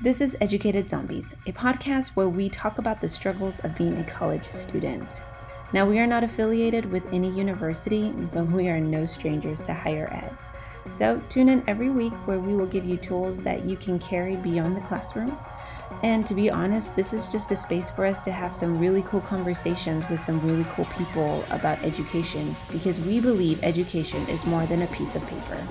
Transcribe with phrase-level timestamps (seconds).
[0.00, 4.04] This is Educated Zombies, a podcast where we talk about the struggles of being a
[4.04, 5.22] college student.
[5.72, 10.08] Now, we are not affiliated with any university, but we are no strangers to higher
[10.12, 10.38] ed.
[10.92, 14.36] So, tune in every week where we will give you tools that you can carry
[14.36, 15.36] beyond the classroom.
[16.04, 19.02] And to be honest, this is just a space for us to have some really
[19.02, 24.64] cool conversations with some really cool people about education because we believe education is more
[24.66, 25.66] than a piece of paper.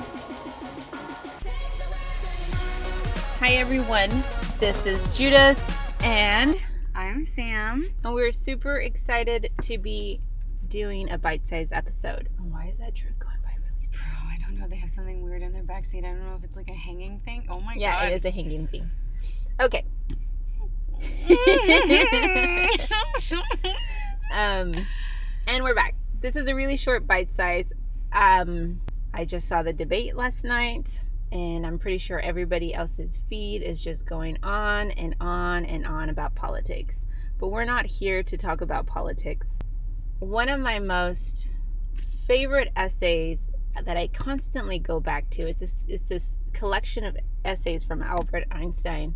[3.40, 4.24] Hi, everyone.
[4.60, 5.62] This is Judith,
[6.04, 6.58] and
[6.96, 7.88] I'm Sam.
[8.04, 10.22] and we're super excited to be
[10.68, 12.30] doing a bite-sized episode.
[12.40, 14.00] Why is that truck going by really slow?
[14.02, 14.68] Oh, I don't know.
[14.68, 16.00] They have something weird in their backseat.
[16.00, 17.46] I don't know if it's like a hanging thing.
[17.48, 18.02] Oh my yeah, god.
[18.02, 18.90] Yeah, it is a hanging thing.
[19.62, 19.86] Okay.
[24.34, 24.88] um,
[25.46, 25.94] and we're back.
[26.22, 27.72] This is a really short bite size.
[28.12, 28.82] Um,
[29.14, 33.84] I just saw the debate last night, and I'm pretty sure everybody else's feed is
[33.84, 37.06] just going on and on and on about politics.
[37.40, 39.58] But we're not here to talk about politics.
[40.20, 41.50] One of my most
[42.26, 43.48] favorite essays
[43.84, 48.46] that I constantly go back to it's this, it's this collection of essays from Albert
[48.52, 49.14] Einstein,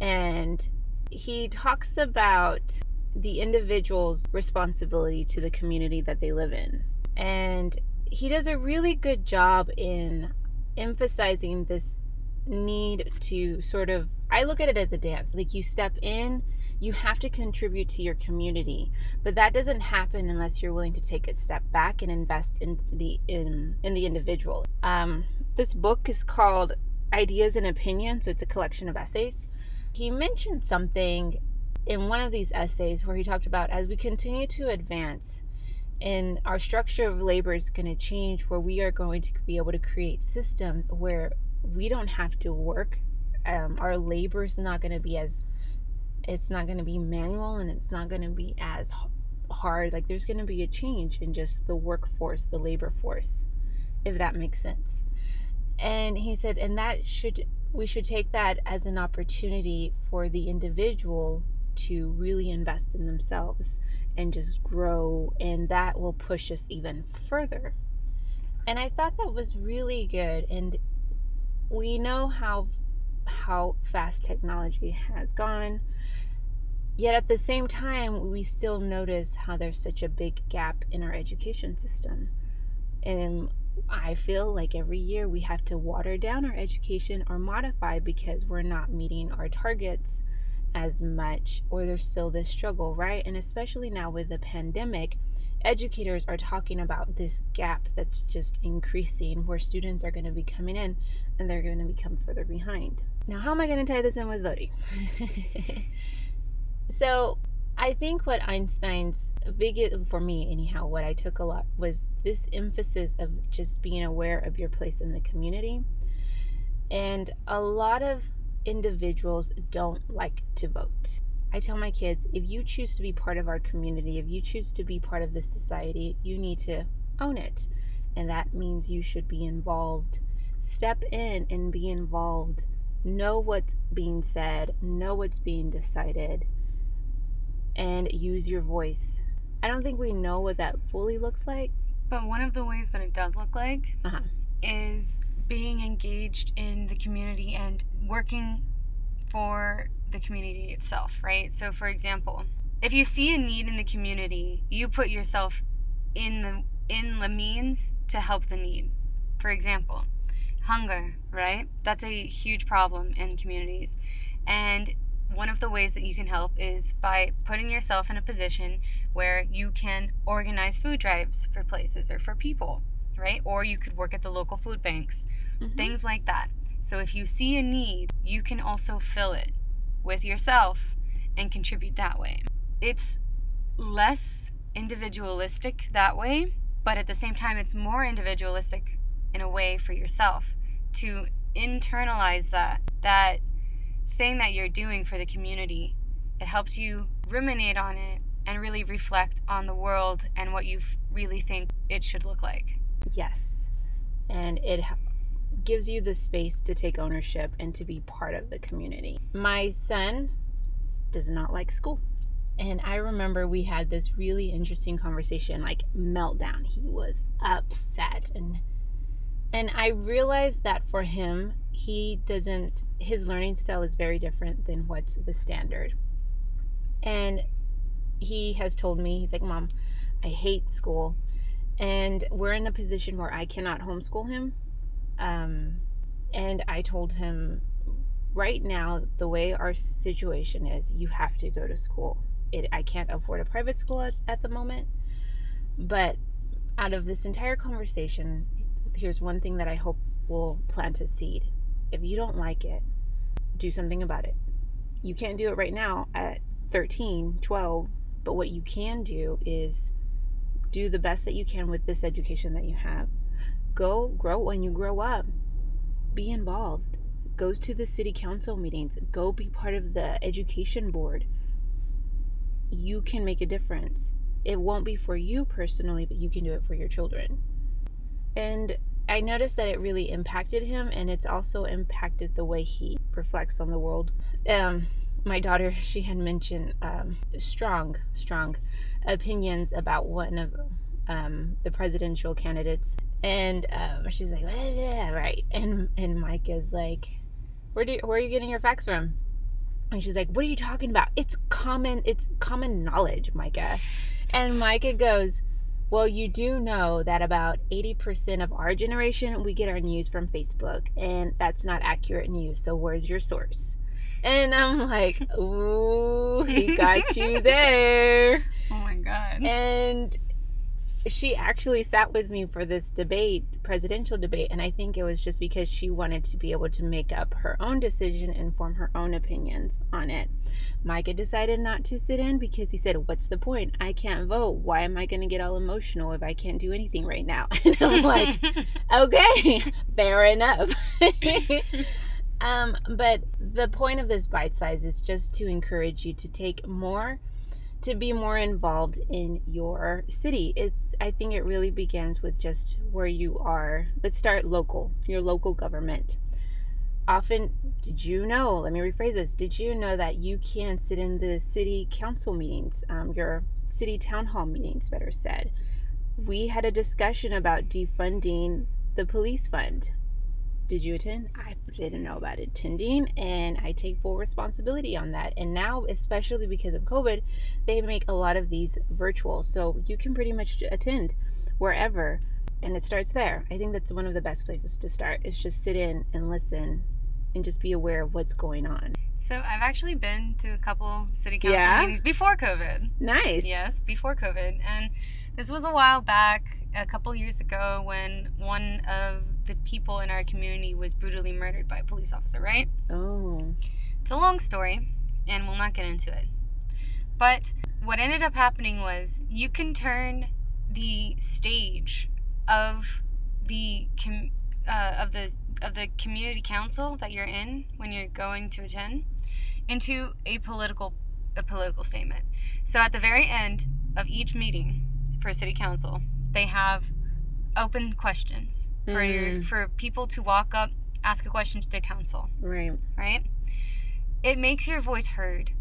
[0.00, 0.68] and
[1.10, 2.80] he talks about
[3.14, 6.84] the individual's responsibility to the community that they live in.
[7.16, 7.78] And
[8.10, 10.32] he does a really good job in
[10.76, 11.98] emphasizing this
[12.46, 15.34] need to sort of, I look at it as a dance.
[15.34, 16.42] Like you step in,
[16.80, 18.90] you have to contribute to your community,
[19.22, 22.80] but that doesn't happen unless you're willing to take a step back and invest in
[22.92, 24.66] the in in the individual.
[24.82, 25.24] Um,
[25.56, 26.72] this book is called
[27.12, 29.46] Ideas and Opinions, so it's a collection of essays.
[29.92, 31.38] He mentioned something
[31.86, 35.41] in one of these essays where he talked about as we continue to advance
[36.02, 39.56] and our structure of labor is going to change where we are going to be
[39.56, 41.30] able to create systems where
[41.62, 42.98] we don't have to work.
[43.46, 45.38] Um, our labor is not going to be as
[46.26, 48.92] it's not going to be manual and it's not going to be as
[49.48, 49.92] hard.
[49.92, 53.44] Like there's going to be a change in just the workforce the labor force
[54.04, 55.02] if that makes sense.
[55.78, 60.48] And he said and that should we should take that as an opportunity for the
[60.48, 63.78] individual to really invest in themselves
[64.16, 67.74] and just grow and that will push us even further.
[68.66, 70.76] And i thought that was really good and
[71.68, 72.68] we know how
[73.24, 75.80] how fast technology has gone
[76.96, 81.02] yet at the same time we still notice how there's such a big gap in
[81.02, 82.28] our education system.
[83.02, 83.50] And
[83.88, 88.44] I feel like every year we have to water down our education or modify because
[88.44, 90.20] we're not meeting our targets
[90.74, 93.22] as much, or there's still this struggle, right?
[93.26, 95.18] And especially now with the pandemic,
[95.64, 100.42] educators are talking about this gap that's just increasing where students are going to be
[100.42, 100.96] coming in
[101.38, 103.02] and they're going to become further behind.
[103.26, 104.72] Now, how am I going to tie this in with voting?
[106.90, 107.38] so,
[107.76, 112.46] I think what Einstein's big for me anyhow what I took a lot was this
[112.52, 115.82] emphasis of just being aware of your place in the community.
[116.90, 118.24] And a lot of
[118.64, 121.20] individuals don't like to vote.
[121.52, 124.40] I tell my kids, if you choose to be part of our community, if you
[124.40, 126.84] choose to be part of this society, you need to
[127.20, 127.66] own it.
[128.16, 130.20] And that means you should be involved.
[130.60, 132.66] Step in and be involved.
[133.04, 136.44] Know what's being said, know what's being decided
[137.74, 139.22] and use your voice.
[139.62, 141.70] I don't think we know what that fully looks like.
[142.08, 144.20] But one of the ways that it does look like Uh-huh.
[144.62, 145.18] is
[145.52, 148.62] being engaged in the community and working
[149.30, 151.52] for the community itself, right?
[151.52, 152.44] So for example,
[152.80, 155.62] if you see a need in the community, you put yourself
[156.14, 158.92] in the in the means to help the need.
[159.38, 160.06] For example,
[160.62, 161.68] hunger, right?
[161.82, 163.98] That's a huge problem in communities.
[164.46, 164.94] And
[165.34, 168.80] one of the ways that you can help is by putting yourself in a position
[169.12, 172.82] where you can organize food drives for places or for people,
[173.18, 173.42] right?
[173.44, 175.26] Or you could work at the local food banks,
[175.60, 175.76] Mhm.
[175.76, 176.48] things like that.
[176.80, 179.52] So if you see a need, you can also fill it
[180.02, 180.96] with yourself
[181.36, 182.42] and contribute that way.
[182.80, 183.18] It's
[183.76, 186.54] less individualistic that way,
[186.84, 188.98] but at the same time, it's more individualistic
[189.32, 190.54] in a way for yourself
[190.94, 193.38] to internalize that that
[194.12, 195.96] thing that you're doing for the community.
[196.40, 200.80] It helps you ruminate on it and really reflect on the world and what you
[201.10, 202.80] really think it should look like.
[203.10, 203.70] Yes.
[204.28, 204.80] And it
[205.64, 209.18] gives you the space to take ownership and to be part of the community.
[209.32, 210.30] My son
[211.10, 212.00] does not like school.
[212.58, 216.66] And I remember we had this really interesting conversation, like meltdown.
[216.66, 218.60] He was upset and
[219.54, 224.86] and I realized that for him, he doesn't his learning style is very different than
[224.86, 225.94] what's the standard
[227.02, 227.42] and
[228.20, 229.68] he has told me he's like mom
[230.22, 231.16] i hate school
[231.78, 234.54] and we're in a position where i cannot homeschool him
[235.22, 235.76] um,
[236.34, 237.62] and i told him
[238.34, 242.18] right now the way our situation is you have to go to school.
[242.50, 244.88] It, i can't afford a private school at, at the moment.
[245.78, 246.16] But
[246.78, 248.46] out of this entire conversation
[248.94, 249.98] here's one thing that i hope
[250.28, 251.44] will plant a seed.
[251.90, 252.82] If you don't like it
[253.56, 254.34] do something about it.
[255.02, 256.40] You can't do it right now at
[256.70, 257.88] 13 12
[258.24, 259.90] but what you can do is
[260.70, 263.08] do the best that you can with this education that you have
[263.74, 265.26] go grow when you grow up.
[266.14, 266.98] Be involved.
[267.36, 268.96] Goes to the city council meetings.
[269.10, 271.24] Go be part of the education board.
[272.70, 274.14] You can make a difference.
[274.44, 277.42] It won't be for you personally but you can do it for your children.
[278.36, 278.76] And
[279.08, 283.60] i noticed that it really impacted him and it's also impacted the way he reflects
[283.60, 284.12] on the world.
[284.48, 284.86] Um
[285.24, 288.56] my daughter she had mentioned um, strong strong
[289.06, 290.54] opinions about one of
[291.08, 295.44] um, the presidential candidates and um, she's like right.
[295.50, 297.08] And and mike is like
[297.72, 299.14] where do you, where are you getting your facts from?
[299.90, 301.08] And she's like what are you talking about?
[301.16, 303.78] It's common it's common knowledge micah.
[304.30, 305.42] And micah goes
[305.90, 310.26] well you do know that about 80% of our generation we get our news from
[310.26, 313.76] facebook and that's not accurate news so where's your source?
[314.24, 318.42] And i'm like ooh he got you there.
[318.70, 319.44] Oh my god.
[319.44, 320.16] and
[321.06, 325.20] she actually sat with me for this debate, presidential debate, and I think it was
[325.20, 328.74] just because she wanted to be able to make up her own decision and form
[328.74, 330.30] her own opinions on it.
[330.84, 333.74] Micah decided not to sit in because he said, What's the point?
[333.80, 334.56] I can't vote.
[334.56, 337.48] Why am I going to get all emotional if I can't do anything right now?
[337.64, 338.38] And I'm like,
[338.92, 339.64] Okay,
[339.96, 340.70] fair enough.
[342.40, 346.66] um, but the point of this bite size is just to encourage you to take
[346.66, 347.18] more
[347.82, 350.52] to be more involved in your city.
[350.56, 353.88] It's I think it really begins with just where you are.
[354.02, 356.16] Let's start local, your local government.
[357.08, 357.50] Often,
[357.80, 358.54] did you know?
[358.58, 359.34] Let me rephrase this.
[359.34, 363.98] Did you know that you can sit in the city council meetings, um, your city
[363.98, 365.50] town hall meetings, better said?
[366.16, 369.90] We had a discussion about defunding the police fund.
[370.68, 371.28] Did you attend?
[371.36, 375.34] I didn't know about attending, and I take full responsibility on that.
[375.36, 377.22] And now, especially because of COVID,
[377.66, 381.14] they make a lot of these virtual, so you can pretty much attend
[381.58, 382.20] wherever,
[382.62, 383.44] and it starts there.
[383.50, 385.20] I think that's one of the best places to start.
[385.24, 386.82] Is just sit in and listen,
[387.34, 388.94] and just be aware of what's going on.
[389.16, 391.80] So I've actually been to a couple city council Yeah?
[391.80, 392.90] meetings before COVID.
[392.98, 393.44] Nice.
[393.44, 394.58] Yes, before COVID.
[394.64, 394.90] And
[395.36, 400.10] this was a while back, a couple years ago, when one of the people in
[400.10, 402.68] our community was brutally murdered by a police officer, right?
[402.90, 403.54] Oh.
[404.00, 404.88] It's a long story,
[405.26, 406.26] and we'll not get into it.
[407.18, 407.52] But
[407.84, 410.26] what ended up happening was you can turn
[410.70, 412.10] the stage
[412.48, 412.84] of
[413.46, 414.30] the com-
[414.68, 419.04] uh, of the of the community council that you're in when you're going to attend
[419.68, 420.94] into a political
[421.36, 422.24] a political statement.
[422.64, 424.91] So at the very end of each meeting
[425.22, 426.00] for city council,
[426.32, 426.84] they have
[427.56, 429.44] open questions for your, Mm.
[429.44, 430.70] for people to walk up,
[431.04, 432.72] ask a question to the council Right.
[432.96, 433.24] right?
[434.22, 435.52] It makes your voice heard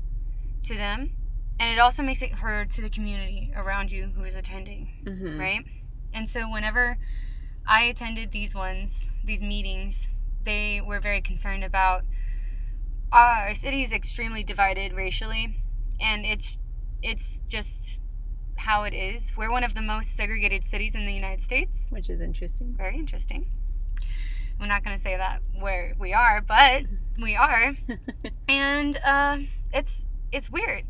[0.64, 1.12] to them,
[1.60, 5.40] and it also makes it heard to the community around you who is attending, Mm-hmm.
[5.40, 5.66] right?
[6.14, 6.98] And so, whenever
[7.68, 10.08] I attended these ones, these meetings,
[10.44, 12.04] they were very concerned about
[13.12, 15.58] our city is extremely divided racially,
[16.00, 16.58] and it's
[17.04, 17.98] it's just
[18.62, 19.34] how it is.
[19.36, 22.74] We're one of the most segregated cities in the United States Which is interesting.
[22.78, 23.48] very interesting.
[24.60, 26.84] I'm not going to say that where we are, but
[27.20, 27.74] we are,
[28.48, 29.38] and uh,
[29.74, 30.84] it's it's weird.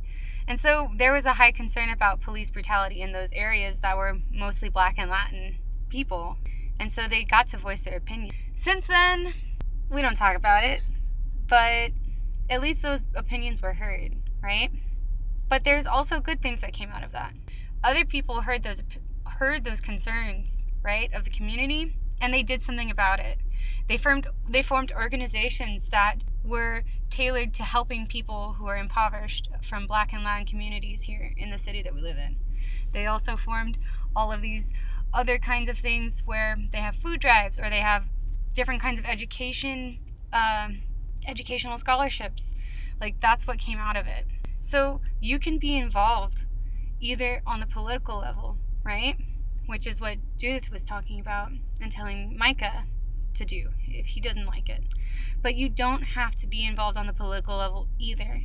[0.48, 4.18] And so there was a high concern about police brutality in those areas that were
[4.34, 5.56] mostly Black and Latin
[5.88, 6.36] people,
[6.80, 8.36] and so they got to voice their opinion.
[8.58, 9.34] Since then,
[9.90, 10.82] we don't talk about it,
[11.48, 11.92] but
[12.50, 14.70] at least those opinions were heard, right?
[15.48, 17.34] But there's also good things that came out of that.
[17.83, 18.81] Other people heard those
[19.25, 23.39] heard those concerns, right, of the community, and they did something about it.
[23.88, 29.88] They formed they formed organizations that were tailored to helping people who are impoverished from
[29.88, 32.38] black and Latin communities here in the city that we live in.
[32.93, 33.77] They also formed
[34.15, 34.71] all of these
[35.13, 38.05] other kinds of things where they have food drives or they have
[38.53, 40.00] different kinds of education
[40.31, 40.81] um,
[41.27, 42.53] educational scholarships.
[43.00, 44.25] Like that's what came out of it.
[44.61, 46.45] So you can be involved
[47.01, 49.17] either on the political level, right?
[49.65, 52.86] Which is what Judith was talking about and telling Micah
[53.34, 54.84] to do if he doesn't like it.
[55.41, 58.43] But you don't have to be involved on the political level either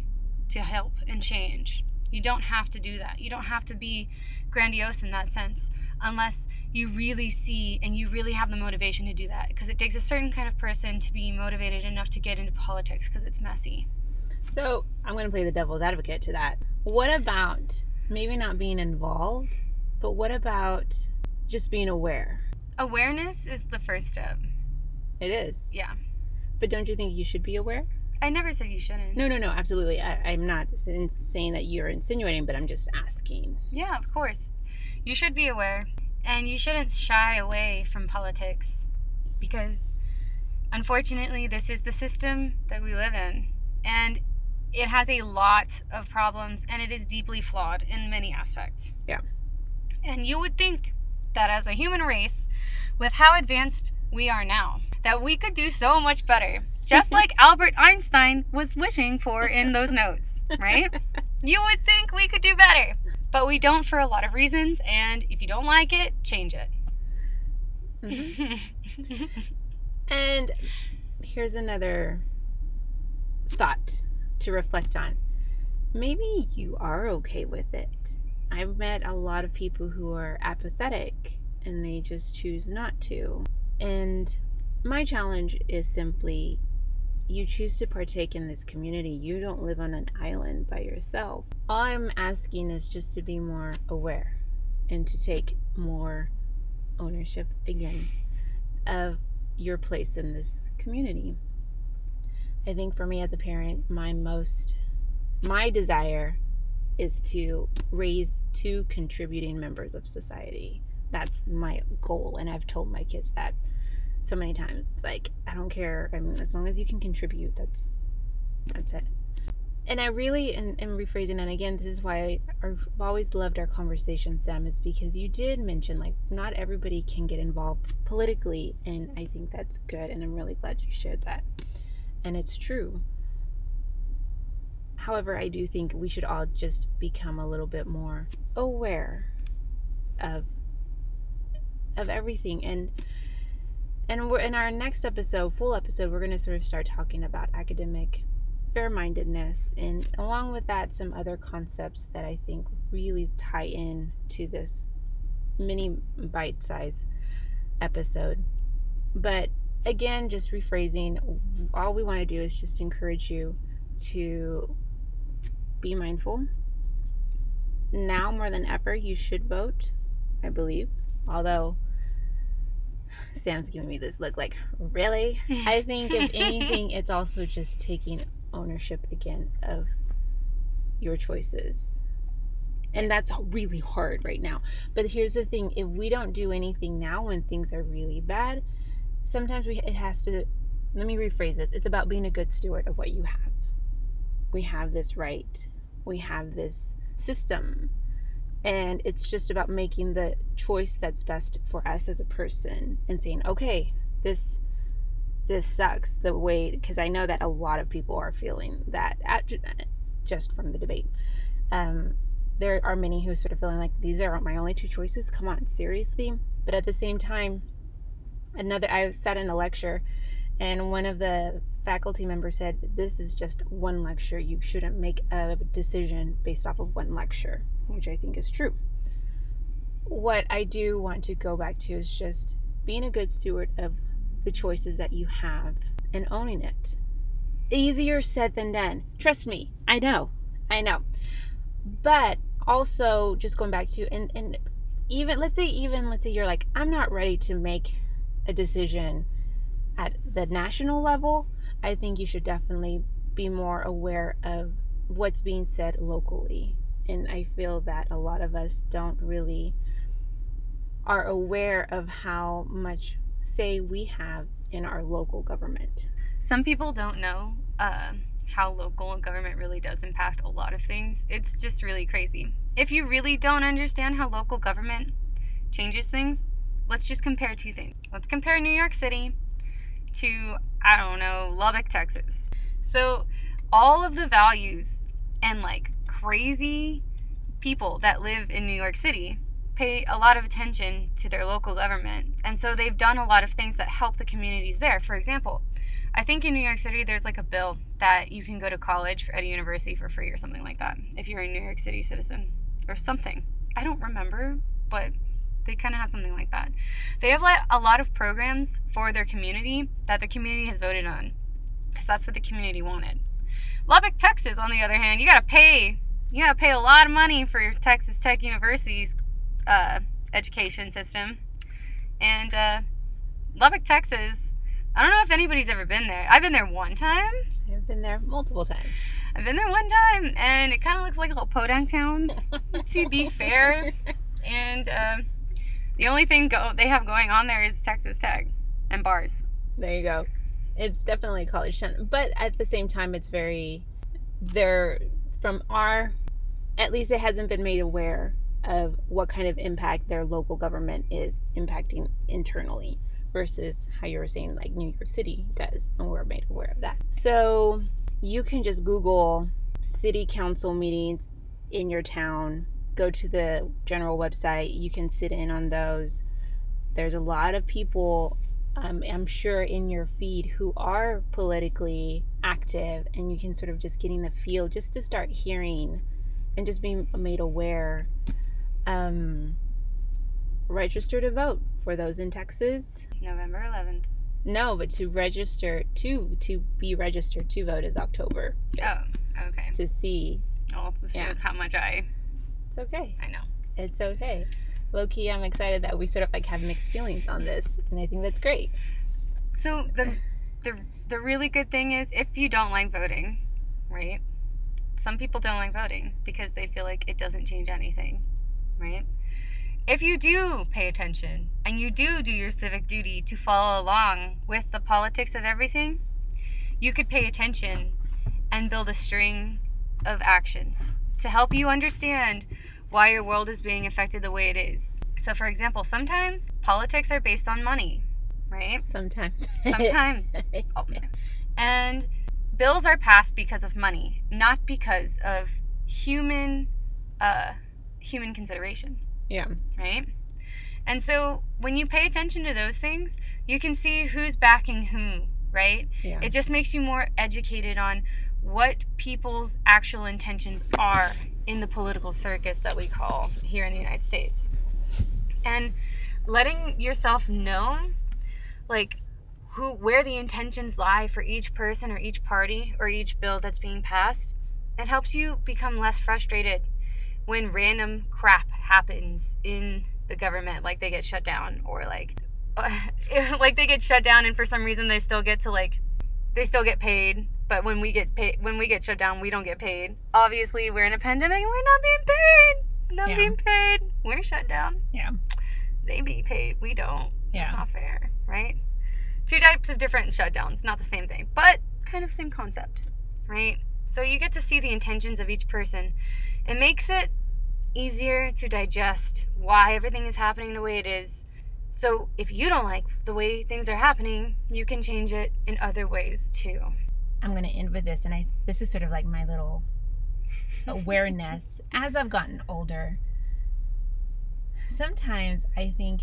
[0.51, 1.85] to help and change.
[2.11, 3.21] You don't have to do that.
[3.21, 4.09] You don't have to be
[4.51, 5.71] grandiose in that sense
[6.01, 9.79] unless you really see and you really have the motivation to do that because it
[9.79, 13.25] takes a certain kind of person to be motivated enough to get into politics because
[13.25, 13.87] it's messy.
[14.55, 16.57] So, I'm going to play the devil's advocate to that.
[16.85, 19.57] What about maybe not being involved,
[20.01, 20.95] but what about
[21.47, 22.41] just being aware?
[22.79, 24.39] Awareness is the first step.
[25.21, 25.57] It is.
[25.73, 25.93] Yeah.
[26.61, 27.87] But don't you think you should be aware?
[28.23, 29.17] I never said you shouldn't.
[29.17, 30.01] No, no, no, absolutely.
[30.01, 33.59] I, I'm not saying that you're insinuating, but I'm just asking.
[33.71, 34.53] Yeah, of course.
[35.05, 35.87] You should be aware.
[36.25, 38.87] And you shouldn't shy away from politics
[39.39, 39.97] because
[40.73, 43.49] unfortunately, this is the system that we live in.
[43.85, 44.21] And
[44.77, 48.93] it has a lot of problems and it is deeply flawed in many aspects.
[49.09, 49.21] Yeah.
[50.05, 50.93] And you would think
[51.35, 52.47] that as a human race,
[52.99, 56.65] with how advanced we are now, that we could do so much better.
[56.87, 60.93] Just like Albert Einstein was wishing for in those notes, right?
[61.43, 62.95] You would think we could do better,
[63.31, 64.81] but we don't for a lot of reasons.
[64.85, 66.71] And if you don't like it, change it.
[68.03, 69.25] Mm-hmm.
[70.09, 70.53] And
[71.23, 72.21] here's another
[73.51, 74.03] thought
[74.41, 75.17] to reflect on.
[75.95, 77.89] Maybe you are okay with it.
[78.51, 83.45] I've met a lot of people who are apathetic and they just choose not to.
[83.81, 84.35] And
[84.85, 86.59] my challenge is simply
[87.29, 89.11] you choose to partake in this community.
[89.11, 91.45] You don't live on an island by yourself.
[91.69, 94.37] All I'm asking is just to be more aware
[94.89, 96.31] and to take more
[97.01, 98.09] ownership again
[98.87, 99.19] of
[99.57, 101.37] your place in this community.
[102.67, 104.75] I think for me as a parent, my most
[105.43, 106.39] my desire
[106.99, 110.83] is to raise two contributing members of society.
[111.11, 113.55] That's my goal and I've told my kids that
[114.23, 114.89] so many times.
[114.95, 116.11] It's like I don't care.
[116.13, 117.95] I mean, as long as you can contribute, that's
[118.67, 119.05] that's it.
[119.89, 123.69] And I really, and, and rephrasing, and again, this is why I've always loved our
[123.69, 129.11] conversation, Sam, is because you did mention like not everybody can get involved politically, and
[129.17, 131.45] I think that's good, and I'm really glad you shared that.
[132.27, 133.03] And it's true.
[134.97, 139.31] However, I do think we should all just become a little bit more aware
[140.19, 140.45] of
[141.97, 142.65] of everything.
[142.65, 142.91] And
[144.09, 147.23] and we're in our next episode full episode we're going to sort of start talking
[147.23, 148.25] about academic
[148.75, 149.75] fair-mindedness.
[149.79, 154.83] And along with that some other concepts that i think really tie in to this
[155.61, 157.05] mini bite-size
[157.81, 158.43] episode.
[159.15, 159.51] But
[159.87, 161.19] again just rephrasing
[161.73, 163.57] all we want to do is just encourage you
[163.99, 164.75] to
[165.81, 166.45] be mindful
[167.93, 169.93] now more than ever you should vote
[170.45, 170.89] i believe
[171.29, 171.77] although
[173.33, 175.41] Sam's giving me this look like, really?
[175.49, 179.87] I think if anything, it's also just taking ownership again of
[181.01, 181.97] your choices.
[182.95, 184.63] And that's really hard right now.
[184.95, 188.63] But here's the thing if we don't do anything now when things are really bad,
[189.27, 190.45] sometimes we it has to
[190.95, 191.73] let me rephrase this.
[191.73, 193.53] It's about being a good steward of what you have.
[194.53, 195.69] We have this right.
[196.07, 197.91] We have this system
[198.65, 203.23] and it's just about making the choice that's best for us as a person and
[203.23, 203.93] saying okay
[204.23, 204.59] this
[205.47, 209.17] this sucks the way because i know that a lot of people are feeling that
[209.25, 209.45] at,
[210.25, 211.07] just from the debate
[211.73, 212.15] um,
[212.59, 215.31] there are many who are sort of feeling like these are my only two choices
[215.31, 216.33] come on seriously
[216.65, 217.63] but at the same time
[218.57, 220.03] another i sat in a lecture
[220.59, 225.21] and one of the faculty members said this is just one lecture you shouldn't make
[225.31, 228.75] a decision based off of one lecture which I think is true.
[230.05, 233.95] What I do want to go back to is just being a good steward of
[234.45, 235.77] the choices that you have
[236.13, 236.97] and owning it.
[237.71, 239.03] Easier said than done.
[239.19, 240.31] Trust me, I know.
[240.71, 241.03] I know.
[242.03, 244.59] But also just going back to and and
[245.09, 247.95] even let's say even let's say you're like I'm not ready to make
[248.49, 249.27] a decision
[249.99, 251.47] at the national level,
[251.83, 253.03] I think you should definitely
[253.35, 254.73] be more aware of
[255.09, 256.77] what's being said locally
[257.09, 259.75] and I feel that a lot of us don't really
[261.07, 266.09] are aware of how much say we have in our local government.
[266.41, 268.13] Some people don't know uh,
[268.47, 271.25] how local government really does impact a lot of things.
[271.29, 272.55] It's just really crazy.
[272.77, 275.13] If you really don't understand how local government
[275.71, 276.45] changes things,
[276.89, 277.97] let's just compare two things.
[278.13, 279.35] Let's compare New York City
[280.15, 282.51] to, I don't know, Lubbock, Texas.
[282.83, 283.27] So,
[283.73, 285.05] all of the values
[285.43, 287.03] and like crazy
[287.61, 289.39] people that live in New York City
[289.75, 292.35] pay a lot of attention to their local government.
[292.45, 295.01] And so they've done a lot of things that help the communities there.
[295.01, 295.63] For example,
[296.15, 298.79] I think in New York City there's like a bill that you can go to
[298.79, 301.79] college at a university for free or something like that if you're a New York
[301.79, 302.51] City citizen
[302.89, 303.45] or something.
[303.77, 305.11] I don't remember, but
[305.67, 306.71] they kind of have something like that.
[307.21, 311.07] They have like a lot of programs for their community that the community has voted
[311.07, 311.33] on
[311.91, 313.21] because that's what the community wanted.
[313.87, 315.99] Lubbock, Texas, on the other hand, you gotta pay.
[316.31, 319.17] You gotta pay a lot of money for your Texas Tech University's
[319.67, 320.01] uh,
[320.33, 321.39] education system,
[322.21, 322.81] and uh,
[323.55, 324.55] Lubbock, Texas.
[324.95, 326.27] I don't know if anybody's ever been there.
[326.31, 327.33] I've been there one time.
[327.73, 328.95] I've been there multiple times.
[329.35, 332.31] I've been there one time, and it kind of looks like a little podunk town.
[332.87, 333.93] to be fair,
[334.45, 335.17] and uh,
[335.97, 338.49] the only thing go- they have going on there is Texas Tech
[338.91, 339.43] and bars.
[339.79, 340.27] There you go.
[340.77, 343.83] It's definitely a college town, but at the same time, it's very.
[344.41, 344.99] They're
[345.41, 346.13] from our,
[346.77, 348.35] at least it hasn't been made aware
[348.65, 352.99] of what kind of impact their local government is impacting internally
[353.33, 356.81] versus how you were saying like New York City does, and we're made aware of
[356.81, 356.97] that.
[357.11, 357.83] So
[358.21, 359.49] you can just Google
[359.83, 361.29] city council meetings
[361.71, 362.67] in your town.
[362.97, 364.79] Go to the general website.
[364.79, 366.23] You can sit in on those.
[366.95, 368.39] There's a lot of people
[368.77, 373.79] um, I'm sure in your feed who are politically active, and you can sort of
[373.79, 376.03] just getting the feel just to start hearing
[376.59, 378.09] and just being made aware.
[378.87, 379.57] Um,
[380.69, 383.07] register to vote for those in Texas.
[383.21, 384.05] November 11th.
[384.45, 388.55] No, but to register to to be registered to vote is October.
[388.83, 388.99] Oh,
[389.49, 389.71] okay.
[389.75, 390.41] To see,
[390.73, 391.27] Well, this Yeah.
[391.27, 392.05] shows how much I
[392.77, 393.15] it's okay.
[393.23, 393.41] I know.
[393.77, 394.47] It's okay.
[394.93, 397.99] Low key, I'm excited that we sort of like have mixed feelings on this, and
[397.99, 398.71] I think that's great.
[399.55, 400.15] So the
[400.63, 400.79] the
[401.09, 403.39] the really good thing is if you don't like voting,
[403.91, 404.21] right?
[404.99, 408.23] Some people don't like voting because they feel like it doesn't change anything,
[408.79, 409.05] right?
[409.89, 414.41] If you do pay attention and you do do your civic duty to follow along
[414.47, 416.01] with the politics of everything,
[416.81, 417.93] you could pay attention
[418.51, 419.61] and build a string
[420.05, 422.47] of actions to help you understand
[422.91, 425.01] why your world is being affected the way it is.
[425.19, 428.05] So, for example, sometimes politics are based on money,
[428.49, 428.83] right?
[428.83, 429.47] Sometimes.
[429.65, 430.33] Sometimes.
[430.77, 430.85] Oh,
[431.57, 432.07] and
[432.57, 435.49] bills are passed because of money, not because of
[435.87, 436.69] human
[437.21, 437.53] uh,
[437.99, 439.47] human consideration, yeah.
[439.79, 440.07] right?
[440.87, 445.23] And so when you pay attention to those things, you can see who's backing who,
[445.51, 445.89] right?
[446.03, 446.21] Yeah.
[446.23, 448.03] It just makes you more educated on
[448.47, 451.13] what people's actual intentions are
[451.47, 454.49] in the political circus that we call here in the United States.
[455.45, 455.75] And
[456.27, 457.79] letting yourself know
[458.69, 458.97] like
[459.51, 463.59] who where the intentions lie for each person or each party or each bill that's
[463.59, 464.35] being passed,
[464.79, 466.63] it helps you become less frustrated
[467.25, 472.17] when random crap happens in the government like they get shut down or like
[473.41, 475.81] like they get shut down and for some reason they still get to like
[476.35, 479.31] they still get paid but when we get paid when we get shut down we
[479.31, 479.97] don't get paid.
[480.15, 482.97] Obviously we're in a pandemic and we're not being paid.
[482.97, 483.17] Not Yeah.
[483.17, 483.81] being paid.
[484.05, 484.81] We're shut down.
[484.93, 485.11] Yeah.
[485.87, 486.57] they be paid.
[486.61, 487.13] We don't.
[487.33, 487.49] Yeah.
[487.49, 488.57] it's not fair right?
[489.27, 492.83] Two types of different shutdowns not the same thing but kind of same concept
[493.29, 493.59] right?
[493.87, 495.95] So you get to see the intentions of each person.
[496.47, 497.11] It makes it
[497.75, 501.25] easier to digest why everything is happening the way it is.
[501.71, 505.59] So if you don't like the way things are happening you can change it in
[505.61, 506.61] other ways too
[507.27, 509.65] I'm going to end with this, and I this is sort of like my little
[510.69, 513.01] awareness as I've gotten older.
[514.69, 516.03] Sometimes I think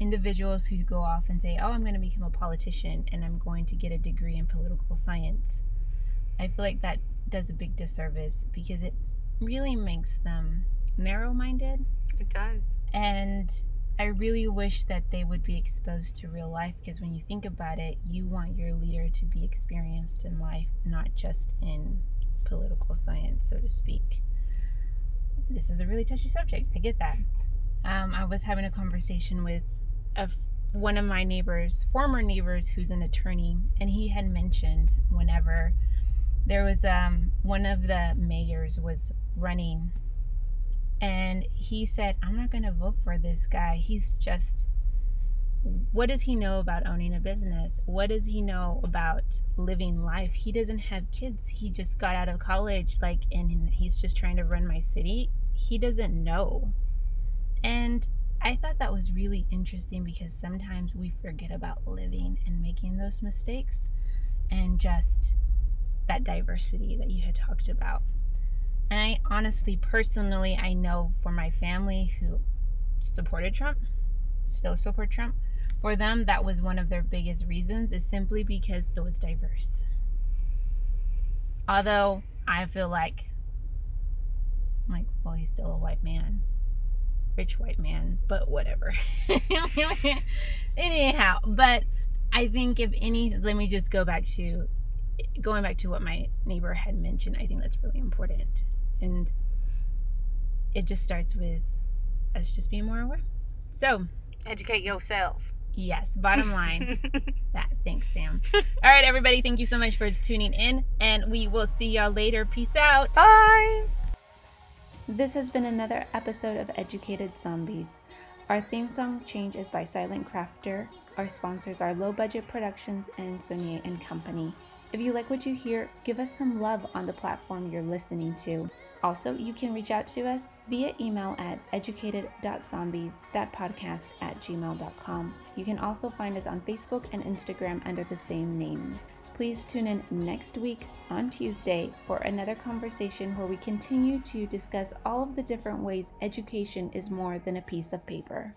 [0.00, 3.38] individuals who go off and say, "Oh, I'm going to become a politician and I'm
[3.38, 5.60] going to get a degree in political science,"
[6.40, 8.94] I feel like that does a big disservice because it
[9.40, 10.64] really makes them
[10.96, 11.84] narrow-minded
[12.20, 13.60] it does and
[13.98, 17.44] I really wish that they would be exposed to real life because when you think
[17.44, 21.98] about it, you want your leader to be experienced in life, not just in
[22.44, 24.22] political science, so to speak.
[25.48, 26.70] This is a really touchy subject.
[26.74, 27.18] I get that.
[27.84, 29.62] Um, I was having a conversation with
[30.16, 30.28] a,
[30.72, 35.72] one of my neighbors, former neighbors, who's an attorney, and he had mentioned whenever
[36.46, 39.92] there was um, one of the mayors was running
[41.04, 43.76] and he said, I'm not going to vote for this guy.
[43.76, 44.64] He's just,
[45.92, 47.82] what does he know about owning a business?
[47.84, 50.32] What does he know about living life?
[50.32, 51.46] He doesn't have kids.
[51.48, 55.28] He just got out of college, like, and he's just trying to run my city.
[55.52, 56.72] He doesn't know.
[57.62, 58.08] And
[58.40, 63.20] I thought that was really interesting because sometimes we forget about living and making those
[63.20, 63.90] mistakes
[64.50, 65.34] and just
[66.08, 68.00] that diversity that you had talked about.
[68.90, 72.40] And I honestly, personally, I know for my family who
[73.00, 73.78] supported Trump,
[74.46, 75.34] still support Trump.
[75.80, 79.82] For them, that was one of their biggest reasons, is simply because it was diverse.
[81.68, 83.26] Although I feel like,
[84.88, 86.40] like, well, he's still a white man,
[87.36, 88.94] rich white man, but whatever.
[90.76, 91.84] Anyhow, but
[92.32, 94.68] I think if any, let me just go back to
[95.40, 97.36] going back to what my neighbor had mentioned.
[97.38, 98.64] I think that's really important,
[99.00, 99.30] and
[100.74, 101.62] it just starts with
[102.34, 103.20] us just being more aware.
[103.70, 104.06] So,
[104.46, 105.52] Educate yourself.
[105.74, 106.98] yes, bottom line.
[107.52, 107.70] that.
[107.84, 108.40] Thanks, Sam.
[108.54, 109.40] All right, everybody.
[109.40, 112.44] Thank you so much for tuning in, and we will see y'all later.
[112.44, 113.12] Peace out.
[113.14, 113.84] Bye.
[115.08, 117.98] This has been another episode of Educated Zombies.
[118.48, 120.88] Our theme song change is by Silent Crafter.
[121.16, 124.54] Our sponsors are Low Budget Productions and Sonier and Company.
[124.94, 128.32] If you like what you hear, give us some love on the platform you're listening
[128.44, 128.70] to.
[129.02, 135.34] Also, you can reach out to us via email at educated.zombies.podcast at gmail.com.
[135.56, 139.00] You can also find us on Facebook and Instagram under the same name.
[139.34, 144.94] Please tune in next week on Tuesday for another conversation where we continue to discuss
[145.04, 148.54] all of the different ways education is more than a piece of paper.